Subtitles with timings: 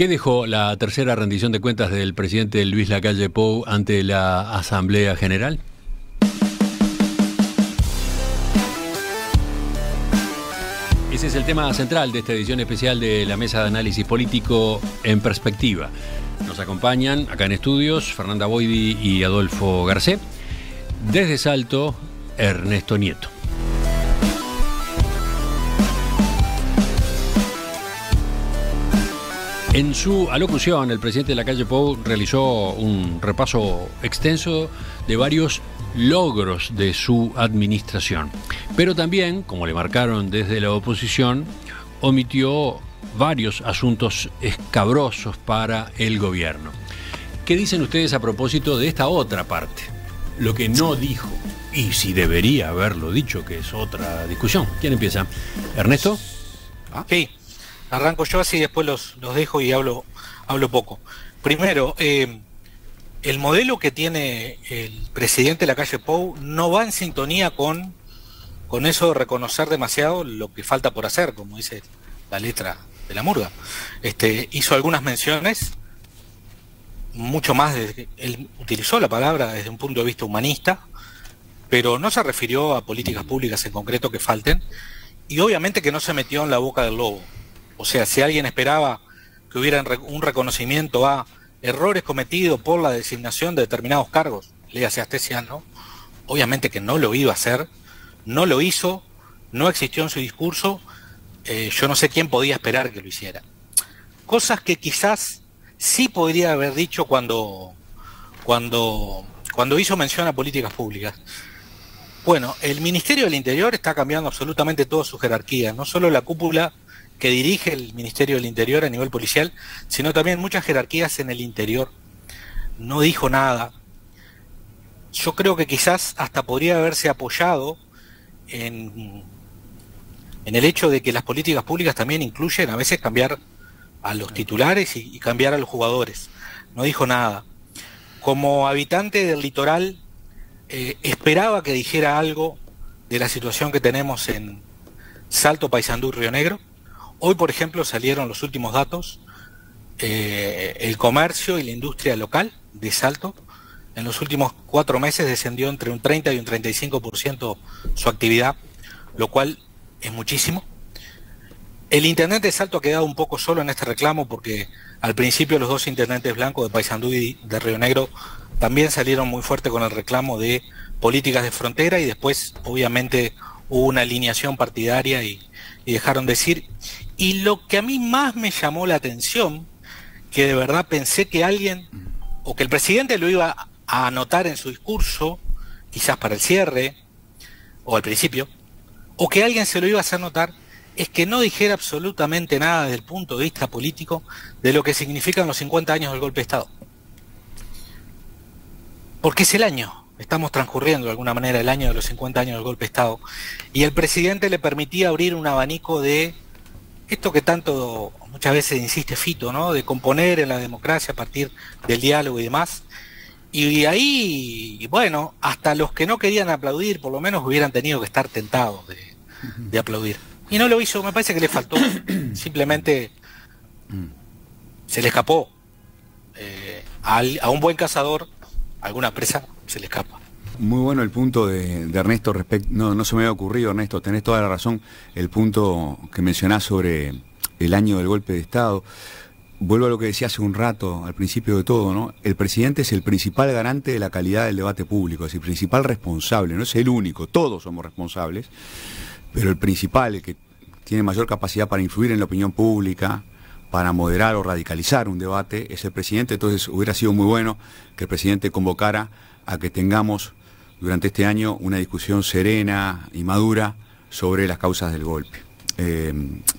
[0.00, 5.14] ¿Qué dejó la tercera rendición de cuentas del presidente Luis Lacalle Pou ante la Asamblea
[5.14, 5.58] General?
[11.12, 14.80] Ese es el tema central de esta edición especial de la Mesa de Análisis Político
[15.04, 15.90] en Perspectiva.
[16.46, 20.18] Nos acompañan acá en estudios Fernanda Boidi y Adolfo Garcé.
[21.12, 21.94] Desde Salto,
[22.38, 23.39] Ernesto Nieto.
[29.72, 34.68] En su alocución, el presidente de la calle Pou realizó un repaso extenso
[35.06, 35.62] de varios
[35.94, 38.32] logros de su administración.
[38.76, 41.44] Pero también, como le marcaron desde la oposición,
[42.00, 42.80] omitió
[43.16, 46.72] varios asuntos escabrosos para el gobierno.
[47.44, 49.84] ¿Qué dicen ustedes a propósito de esta otra parte?
[50.40, 51.30] Lo que no dijo
[51.72, 54.66] y si debería haberlo dicho, que es otra discusión.
[54.80, 55.26] ¿Quién empieza?
[55.76, 56.18] ¿Ernesto?
[57.08, 57.28] Sí,
[57.90, 60.04] Arranco yo así, después los, los dejo y hablo,
[60.46, 60.98] hablo poco.
[61.42, 62.40] Primero, eh,
[63.22, 67.94] el modelo que tiene el presidente de la calle Pou no va en sintonía con,
[68.68, 71.82] con eso de reconocer demasiado lo que falta por hacer, como dice
[72.30, 73.50] la letra de la murga.
[74.02, 75.72] Este, hizo algunas menciones,
[77.12, 80.86] mucho más, de, él utilizó la palabra desde un punto de vista humanista,
[81.68, 84.62] pero no se refirió a políticas públicas en concreto que falten,
[85.28, 87.20] y obviamente que no se metió en la boca del lobo.
[87.80, 89.00] O sea, si alguien esperaba
[89.50, 91.26] que hubiera un reconocimiento a
[91.62, 95.64] errores cometidos por la designación de determinados cargos, léase Astesiano,
[96.26, 97.68] obviamente que no lo iba a hacer,
[98.26, 99.02] no lo hizo,
[99.50, 100.78] no existió en su discurso,
[101.46, 103.40] eh, yo no sé quién podía esperar que lo hiciera.
[104.26, 105.40] Cosas que quizás
[105.78, 107.72] sí podría haber dicho cuando,
[108.44, 111.14] cuando, cuando hizo mención a políticas públicas.
[112.26, 116.74] Bueno, el Ministerio del Interior está cambiando absolutamente toda su jerarquía, no solo la cúpula
[117.20, 119.52] que dirige el Ministerio del Interior a nivel policial,
[119.86, 121.92] sino también muchas jerarquías en el interior.
[122.78, 123.72] No dijo nada.
[125.12, 127.76] Yo creo que quizás hasta podría haberse apoyado
[128.48, 129.22] en,
[130.46, 133.38] en el hecho de que las políticas públicas también incluyen a veces cambiar
[134.02, 136.30] a los titulares y, cambiar a los jugadores.
[136.74, 137.44] No dijo nada.
[138.20, 139.98] Como habitante del litoral,
[140.70, 142.58] eh, esperaba que dijera algo
[143.10, 144.62] de la situación que tenemos en
[145.28, 146.60] Salto, Paysandú Río Negro
[147.20, 149.20] Hoy, por ejemplo, salieron los últimos datos.
[149.98, 153.34] Eh, el comercio y la industria local de Salto
[153.94, 157.58] en los últimos cuatro meses descendió entre un 30 y un 35%
[157.94, 158.56] su actividad,
[159.18, 159.58] lo cual
[160.00, 160.64] es muchísimo.
[161.90, 164.68] El intendente de Salto ha quedado un poco solo en este reclamo porque
[165.02, 168.08] al principio los dos intendentes blancos de Paysandú y de Río Negro
[168.58, 170.62] también salieron muy fuerte con el reclamo de
[171.00, 173.34] políticas de frontera y después obviamente
[173.70, 175.40] hubo una alineación partidaria y,
[175.86, 176.66] y dejaron decir.
[177.16, 179.66] Y lo que a mí más me llamó la atención,
[180.30, 181.88] que de verdad pensé que alguien,
[182.44, 185.38] o que el presidente lo iba a anotar en su discurso,
[185.90, 186.96] quizás para el cierre,
[187.84, 188.48] o al principio,
[189.16, 190.52] o que alguien se lo iba a hacer notar,
[190.96, 194.22] es que no dijera absolutamente nada desde el punto de vista político
[194.62, 196.68] de lo que significan los 50 años del golpe de Estado.
[199.20, 202.54] Porque es el año, estamos transcurriendo de alguna manera el año de los 50 años
[202.56, 203.18] del golpe de Estado,
[203.72, 206.34] y el presidente le permitía abrir un abanico de
[207.08, 209.72] esto que tanto muchas veces insiste Fito, ¿no?
[209.72, 211.50] De componer en la democracia a partir
[211.88, 212.84] del diálogo y demás.
[213.50, 218.06] Y ahí, bueno, hasta los que no querían aplaudir, por lo menos hubieran tenido que
[218.06, 220.18] estar tentados de, aplaudir.
[220.50, 221.76] Y no lo hizo, me parece que le faltó.
[222.34, 223.10] Simplemente
[224.86, 225.50] se le escapó.
[226.36, 228.28] Eh, a un buen cazador,
[228.80, 230.18] alguna presa se le escapa.
[230.58, 232.68] Muy bueno el punto de, Ernesto respecto.
[232.70, 234.80] No, no se me había ocurrido, Ernesto, tenés toda la razón.
[235.14, 237.14] El punto que mencionás sobre
[237.58, 238.84] el año del golpe de Estado.
[239.58, 242.14] Vuelvo a lo que decía hace un rato, al principio de todo, ¿no?
[242.22, 245.84] El presidente es el principal garante de la calidad del debate público, es el principal
[245.84, 248.48] responsable, no es el único, todos somos responsables,
[249.34, 250.34] pero el principal, el que
[250.84, 253.22] tiene mayor capacidad para influir en la opinión pública,
[253.70, 256.34] para moderar o radicalizar un debate, es el presidente.
[256.34, 257.56] Entonces hubiera sido muy bueno
[257.96, 259.10] que el presidente convocara
[259.46, 260.32] a que tengamos
[260.80, 263.76] durante este año una discusión serena y madura
[264.08, 265.38] sobre las causas del golpe.
[265.78, 266.12] Eh,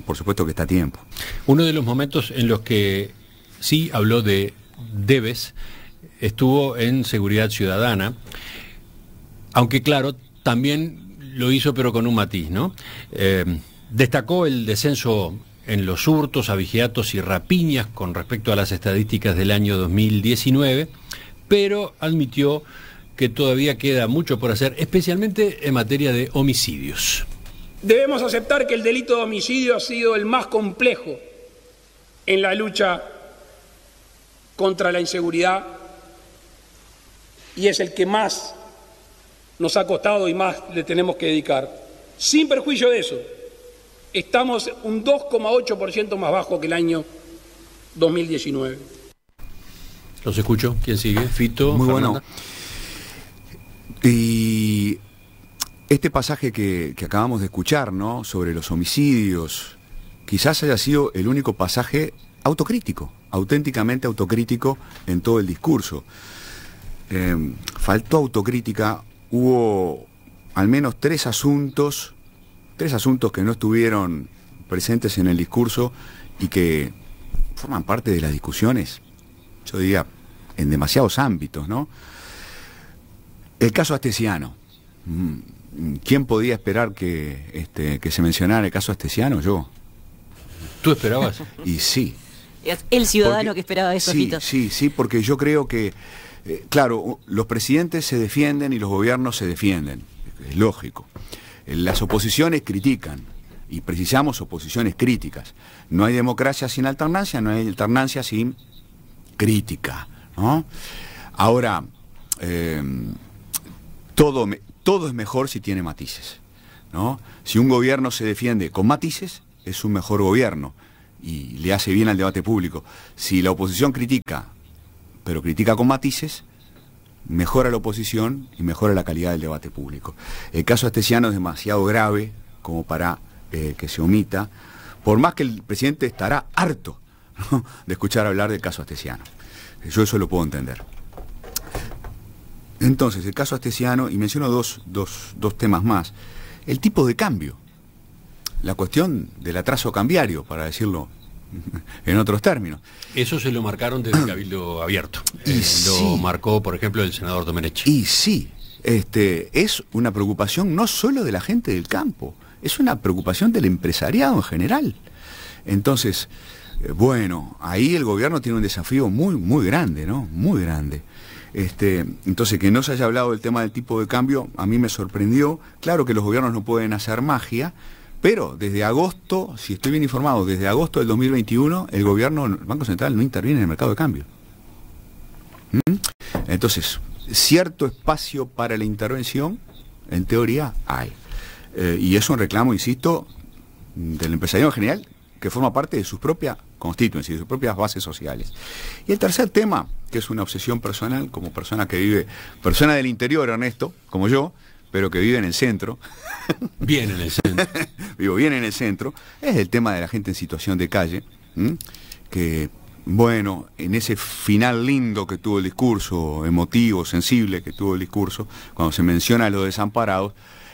[0.06, 1.00] por supuesto que está a tiempo.
[1.48, 3.12] Uno de los momentos en los que
[3.60, 4.54] sí habló de
[4.94, 5.54] debes
[6.20, 8.16] estuvo en seguridad ciudadana,
[9.54, 12.74] aunque claro, también lo hizo pero con un matiz, ¿no?
[13.12, 13.60] Eh,
[13.90, 15.38] destacó el descenso
[15.68, 20.88] en los hurtos, avigiatos y rapiñas con respecto a las estadísticas del año 2019,
[21.48, 22.64] pero admitió
[23.16, 27.26] que todavía queda mucho por hacer, especialmente en materia de homicidios.
[27.82, 31.18] Debemos aceptar que el delito de homicidio ha sido el más complejo
[32.26, 33.04] en la lucha
[34.56, 35.66] contra la inseguridad
[37.56, 38.56] y es el que más
[39.60, 41.70] nos ha costado y más le tenemos que dedicar.
[42.18, 43.20] Sin perjuicio de eso,
[44.14, 47.04] estamos un 2,8% más bajo que el año
[47.96, 48.78] 2019.
[50.24, 50.76] Los escucho.
[50.84, 51.28] ¿Quién sigue?
[51.28, 51.74] Fito.
[51.74, 52.22] Muy bueno.
[54.04, 55.00] Y
[55.90, 58.24] este pasaje que, que, acabamos de escuchar, ¿no?
[58.24, 59.78] Sobre los homicidios,
[60.26, 62.14] quizás haya sido el único pasaje
[62.44, 64.78] autocrítico, auténticamente autocrítico
[65.08, 66.04] en todo el discurso.
[67.10, 67.36] Eh,
[67.78, 70.06] faltó autocrítica, hubo
[70.54, 72.14] al menos tres asuntos,
[72.82, 74.28] tres asuntos que no estuvieron
[74.68, 75.94] presentes en el discurso
[76.40, 76.92] y que
[77.54, 79.02] forman parte de las discusiones,
[79.72, 80.08] yo diría,
[80.58, 81.88] en demasiados ámbitos, ¿no?
[83.60, 84.56] El caso Astesiano.
[85.06, 89.42] Mm, ¿Quién podía esperar que, este, que se mencionara el caso Astesiano?
[89.42, 89.70] Yo.
[90.82, 91.44] ¿Tú esperabas?
[91.64, 92.16] Y sí.
[92.90, 95.94] El ciudadano que esperaba eso, Sí, sí, sí, porque yo creo que,
[96.46, 100.02] eh, claro, los presidentes se defienden y los gobiernos se defienden.
[100.50, 101.06] Es lógico.
[101.76, 103.22] Las oposiciones critican
[103.70, 105.54] y precisamos oposiciones críticas.
[105.90, 108.56] No hay democracia sin alternancia, no hay alternancia sin
[109.38, 110.08] crítica.
[111.34, 111.84] Ahora,
[112.40, 112.84] eh,
[114.16, 114.48] todo,
[114.84, 116.40] todo es mejor si tiene matices.
[116.92, 117.20] ¿no?
[117.44, 120.74] Si un gobierno se defiende con matices, es un mejor gobierno
[121.24, 122.84] y le hace bien al debate público.
[123.16, 124.48] Si la oposición critica,
[125.24, 126.44] pero critica con matices,
[127.32, 130.14] mejora la oposición y mejora la calidad del debate público.
[130.52, 132.32] El caso astesiano es demasiado grave
[132.62, 133.20] como para
[133.52, 134.50] eh, que se omita,
[135.04, 137.00] por más que el presidente estará harto
[137.88, 139.24] de escuchar hablar del caso astesiano.
[139.90, 140.84] Yo eso lo puedo entender.
[142.80, 146.14] Entonces, el caso astesiano, y menciono dos, dos, dos temas más,
[146.68, 147.56] el tipo de cambio,
[148.64, 151.08] la cuestión del atraso cambiario, para decirlo
[152.06, 152.80] en otros términos.
[153.16, 155.22] Eso se lo marcaron desde el Cabildo Abierto.
[155.46, 155.90] Y Eh, sí.
[155.90, 157.86] Lo marcó, por ejemplo, el senador Domenech.
[157.86, 158.50] Y sí,
[158.84, 163.66] este, es una preocupación no solo de la gente del campo, es una preocupación del
[163.66, 164.96] empresariado en general.
[165.66, 166.30] Entonces,
[166.84, 170.28] eh, bueno, ahí el gobierno tiene un desafío muy, muy grande, ¿no?
[170.32, 171.02] Muy grande.
[171.54, 174.78] Este, entonces, que no se haya hablado del tema del tipo de cambio, a mí
[174.78, 175.60] me sorprendió.
[175.82, 177.74] Claro que los gobiernos no pueden hacer magia,
[178.22, 182.86] pero desde agosto, si estoy bien informado, desde agosto del 2021, el gobierno, el Banco
[182.86, 184.26] Central no interviene en el mercado de cambio.
[185.72, 185.96] ¿Mm?
[186.48, 187.00] Entonces,
[187.32, 189.60] cierto espacio para la intervención,
[190.10, 191.12] en teoría, hay.
[191.76, 193.28] Eh, y es un reclamo, insisto,
[193.96, 195.08] del empresariado en general,
[195.40, 198.54] que forma parte de su propia constituency, de sus propias bases sociales.
[199.08, 202.28] Y el tercer tema, que es una obsesión personal, como persona que vive,
[202.62, 204.54] persona del interior, Ernesto, como yo,
[204.92, 205.98] pero que vive en el centro,
[206.80, 207.68] Bien en el centro.
[208.18, 211.24] vivo bien en el centro, es el tema de la gente en situación de calle,
[211.56, 211.78] ¿m?
[212.30, 212.70] que,
[213.06, 218.48] bueno, en ese final lindo que tuvo el discurso, emotivo, sensible que tuvo el discurso,
[218.74, 220.34] cuando se menciona a los desamparados,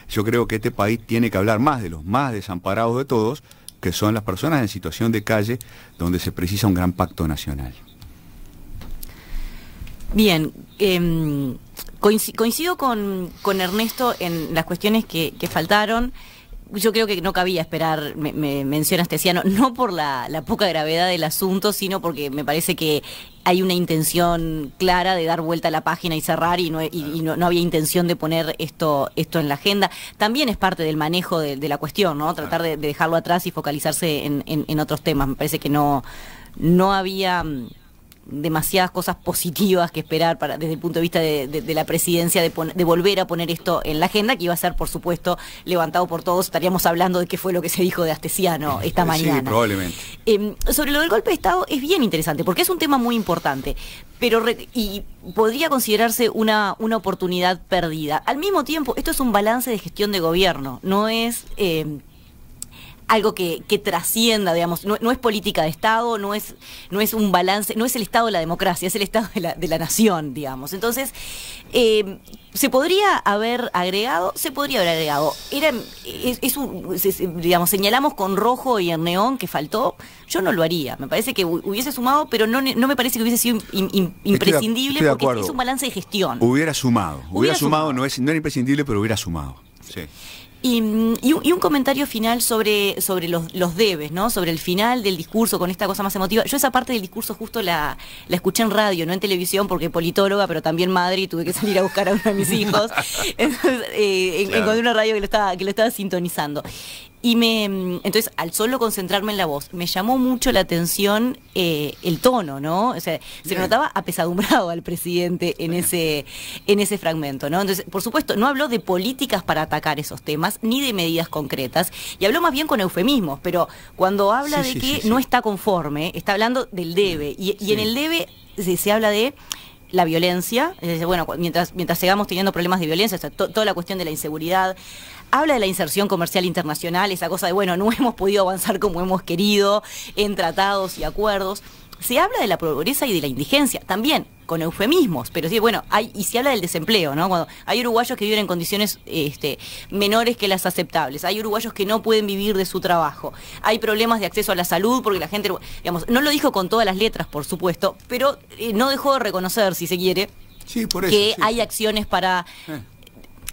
[0.09, 3.43] yo creo que este país tiene que hablar más de los más desamparados de todos,
[3.81, 5.59] que son las personas en situación de calle,
[5.97, 7.73] donde se precisa un gran pacto nacional.
[10.13, 11.57] Bien, eh,
[11.99, 16.13] coincido con, con Ernesto en las cuestiones que, que faltaron.
[16.73, 20.67] Yo creo que no cabía esperar, me, me menciona Astesiano, no por la, la poca
[20.67, 23.03] gravedad del asunto, sino porque me parece que
[23.45, 26.89] hay una intención clara de dar vuelta a la página y cerrar y no, y,
[26.91, 29.89] y no, no había intención de poner esto, esto en la agenda.
[30.17, 32.33] También es parte del manejo de, de la cuestión, ¿no?
[32.35, 35.29] Tratar de, de dejarlo atrás y focalizarse en, en- en otros temas.
[35.29, 36.03] Me parece que no,
[36.57, 37.69] no había mm,
[38.29, 41.85] demasiadas cosas positivas que esperar para desde el punto de vista de, de- de la
[41.85, 44.75] presidencia de, pon- de volver a poner esto en la agenda, que iba a ser,
[44.75, 46.45] por supuesto, levantado por todos.
[46.45, 49.43] Estaríamos hablando de qué fue lo que se dijo de Astesiano esta Sí, mañana.
[49.49, 49.95] probablemente.
[50.25, 53.15] Eh, sobre lo del golpe de Estado es bien interesante porque es un tema muy
[53.15, 53.75] importante,
[54.19, 55.03] pero re- y
[55.35, 58.17] podría considerarse una, una oportunidad perdida.
[58.25, 61.85] Al mismo tiempo, esto es un balance de gestión de gobierno, no es eh,
[63.07, 66.55] algo que, que trascienda, digamos, no, no es política de Estado, no es,
[66.91, 69.41] no es un balance, no es el Estado de la democracia, es el Estado de
[69.41, 70.73] la, de la nación, digamos.
[70.73, 71.13] Entonces,
[71.73, 72.19] eh,
[72.53, 74.33] ¿se podría haber agregado?
[74.35, 75.33] Se podría haber agregado.
[75.51, 75.71] Era,
[76.05, 76.95] es, un-
[77.41, 79.95] digamos, señalamos con rojo y en neón que faltó,
[80.27, 80.97] yo no lo haría.
[80.99, 83.59] Me parece que hu- hubiese sumado, pero no, no me parece que hubiese sido
[84.23, 86.37] imprescindible estoy porque es un balance de gestión.
[86.41, 87.93] Hubiera sumado, hubiera, Hubiera sumado, sumado.
[87.93, 89.55] No, es, no era imprescindible, pero hubiera sumado.
[89.81, 90.01] Sí.
[90.67, 94.29] Y, y un, y un comentario final sobre, sobre los, los debes, ¿no?
[94.29, 96.43] Sobre el final del discurso con esta cosa más emotiva.
[96.43, 97.97] Yo esa parte del discurso justo la,
[98.27, 101.53] la escuché en radio, no en televisión, porque politóloga, pero también madre, y tuve que
[101.53, 102.91] salir a buscar a uno de mis hijos.
[103.37, 104.61] Entonces, eh, Claro.
[104.63, 106.61] encontré una radio que lo estaba, que lo estaba sintonizando.
[107.27, 111.93] Y me, entonces, al solo concentrarme en la voz, me llamó mucho la atención eh,
[112.01, 112.91] el tono, ¿no?
[112.91, 116.25] O sea, se notaba apesadumbrado al presidente en ese,
[116.67, 117.59] en ese fragmento, ¿no?
[117.59, 121.91] Entonces, por supuesto, no habló de políticas para atacar esos temas, ni de medidas concretas,
[122.17, 123.67] y habló más bien con eufemismos, pero
[123.97, 127.93] cuando habla de que no está conforme, está hablando del debe, y, y en el
[127.93, 129.33] debe se, se habla de
[129.91, 130.75] la violencia,
[131.05, 134.75] bueno, mientras, mientras sigamos teniendo problemas de violencia, toda la cuestión de la inseguridad,
[135.31, 139.01] habla de la inserción comercial internacional, esa cosa de, bueno, no hemos podido avanzar como
[139.01, 139.83] hemos querido
[140.15, 141.63] en tratados y acuerdos.
[141.99, 145.83] Se habla de la pobreza y de la indigencia, también con eufemismos, pero sí, bueno,
[145.89, 147.27] hay, y se habla del desempleo, ¿no?
[147.27, 149.59] Cuando hay uruguayos que viven en condiciones este,
[149.91, 154.19] menores que las aceptables, hay uruguayos que no pueden vivir de su trabajo, hay problemas
[154.19, 155.51] de acceso a la salud porque la gente,
[155.83, 159.19] digamos, no lo dijo con todas las letras, por supuesto, pero eh, no dejó de
[159.19, 160.29] reconocer, si se quiere,
[161.09, 162.45] que hay acciones para...
[162.67, 162.79] Eh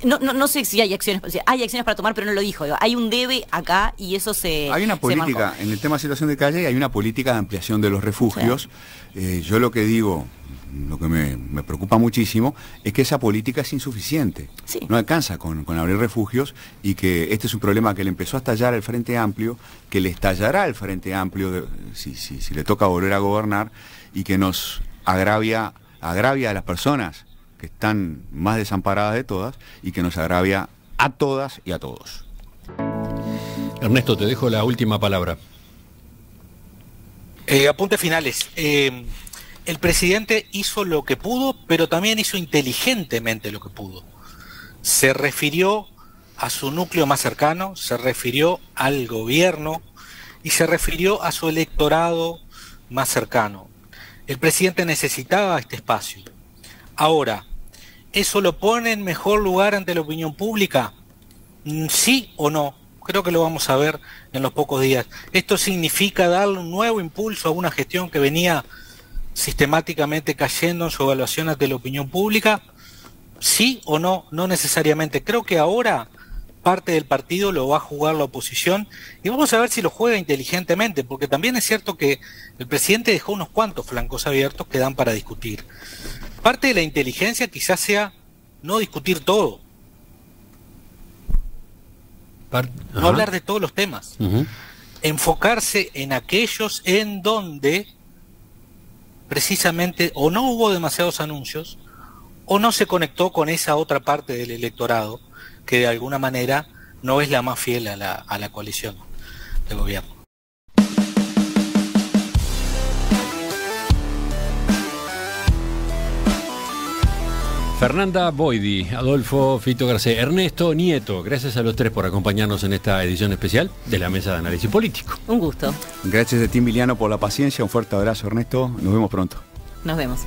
[0.03, 2.65] no, no, no, sé si hay acciones, hay acciones para tomar, pero no lo dijo.
[2.81, 4.71] hay un debe acá y eso se.
[4.71, 7.81] Hay una política, en el tema de situación de calle, hay una política de ampliación
[7.81, 8.69] de los refugios.
[9.15, 10.27] Eh, yo lo que digo,
[10.89, 14.49] lo que me, preocupa muchísimo, es que esa política es insuficiente.
[14.89, 18.39] No alcanza con, abrir refugios y que este es un problema que le empezó a
[18.39, 19.57] estallar el Frente Amplio,
[19.89, 23.71] que le estallará el Frente Amplio si, si, si le toca volver a gobernar
[24.13, 27.25] y que nos agravia, agravia a las personas
[27.65, 30.69] están más desamparadas de todas y que nos agravia
[30.99, 32.25] a todas y a todos.
[33.81, 35.37] Ernesto, te dejo la última palabra.
[37.47, 38.49] Eh, apuntes finales.
[38.57, 39.05] Eh,
[39.67, 44.05] el presidente hizo lo que pudo, pero también hizo inteligentemente lo que pudo.
[44.83, 45.89] Se refirió
[46.37, 49.83] a su núcleo más cercano, se refirió al gobierno
[50.43, 52.41] y se refirió a su electorado
[52.91, 53.69] más cercano.
[54.27, 56.23] El presidente necesitaba este espacio.
[56.97, 57.45] Ahora,
[58.15, 60.93] ¿Eso lo pone en mejor lugar ante la opinión pública?
[61.65, 62.77] Mm, ¿Sí o no?
[63.05, 63.99] Creo que lo vamos a ver
[64.33, 65.07] en los pocos días.
[65.33, 68.65] ¿Esto significa darle un nuevo impulso a una gestión que venía
[69.33, 72.63] sistemáticamente cayendo en su evaluación ante la opinión pública?
[73.41, 74.27] ¿Sí o no?
[74.31, 75.25] No necesariamente.
[75.25, 76.09] Creo que ahora
[76.65, 78.89] parte del partido lo va a jugar la oposición
[79.23, 82.21] y vamos a ver si lo juega inteligentemente, porque también es cierto que
[82.59, 85.65] el presidente dejó unos cuantos flancos abiertos que dan para discutir.
[86.45, 88.13] Parte de la inteligencia quizás sea
[88.61, 89.61] no discutir todo.
[92.93, 94.19] no hablar de todos los temas.
[95.01, 97.89] Enfocarse en aquellos en donde
[99.27, 101.79] precisamente o no hubo demasiados anuncios
[102.45, 105.23] o no se conectó con esa otra parte del electorado
[105.65, 106.69] que de alguna manera
[107.01, 108.97] no es la más fiel a la, a la coalición
[109.71, 110.24] de gobierno.
[117.79, 123.03] Fernanda Boidi, Adolfo Fito Garcés, Ernesto Nieto, gracias a los tres por acompañarnos en esta
[123.05, 125.19] edición especial de la Mesa de Análisis Político.
[125.27, 125.75] Un gusto.
[126.05, 129.37] Gracias a Tim Viliano por la paciencia, un fuerte abrazo Ernesto, nos vemos pronto.
[129.85, 130.21] Nos vemos.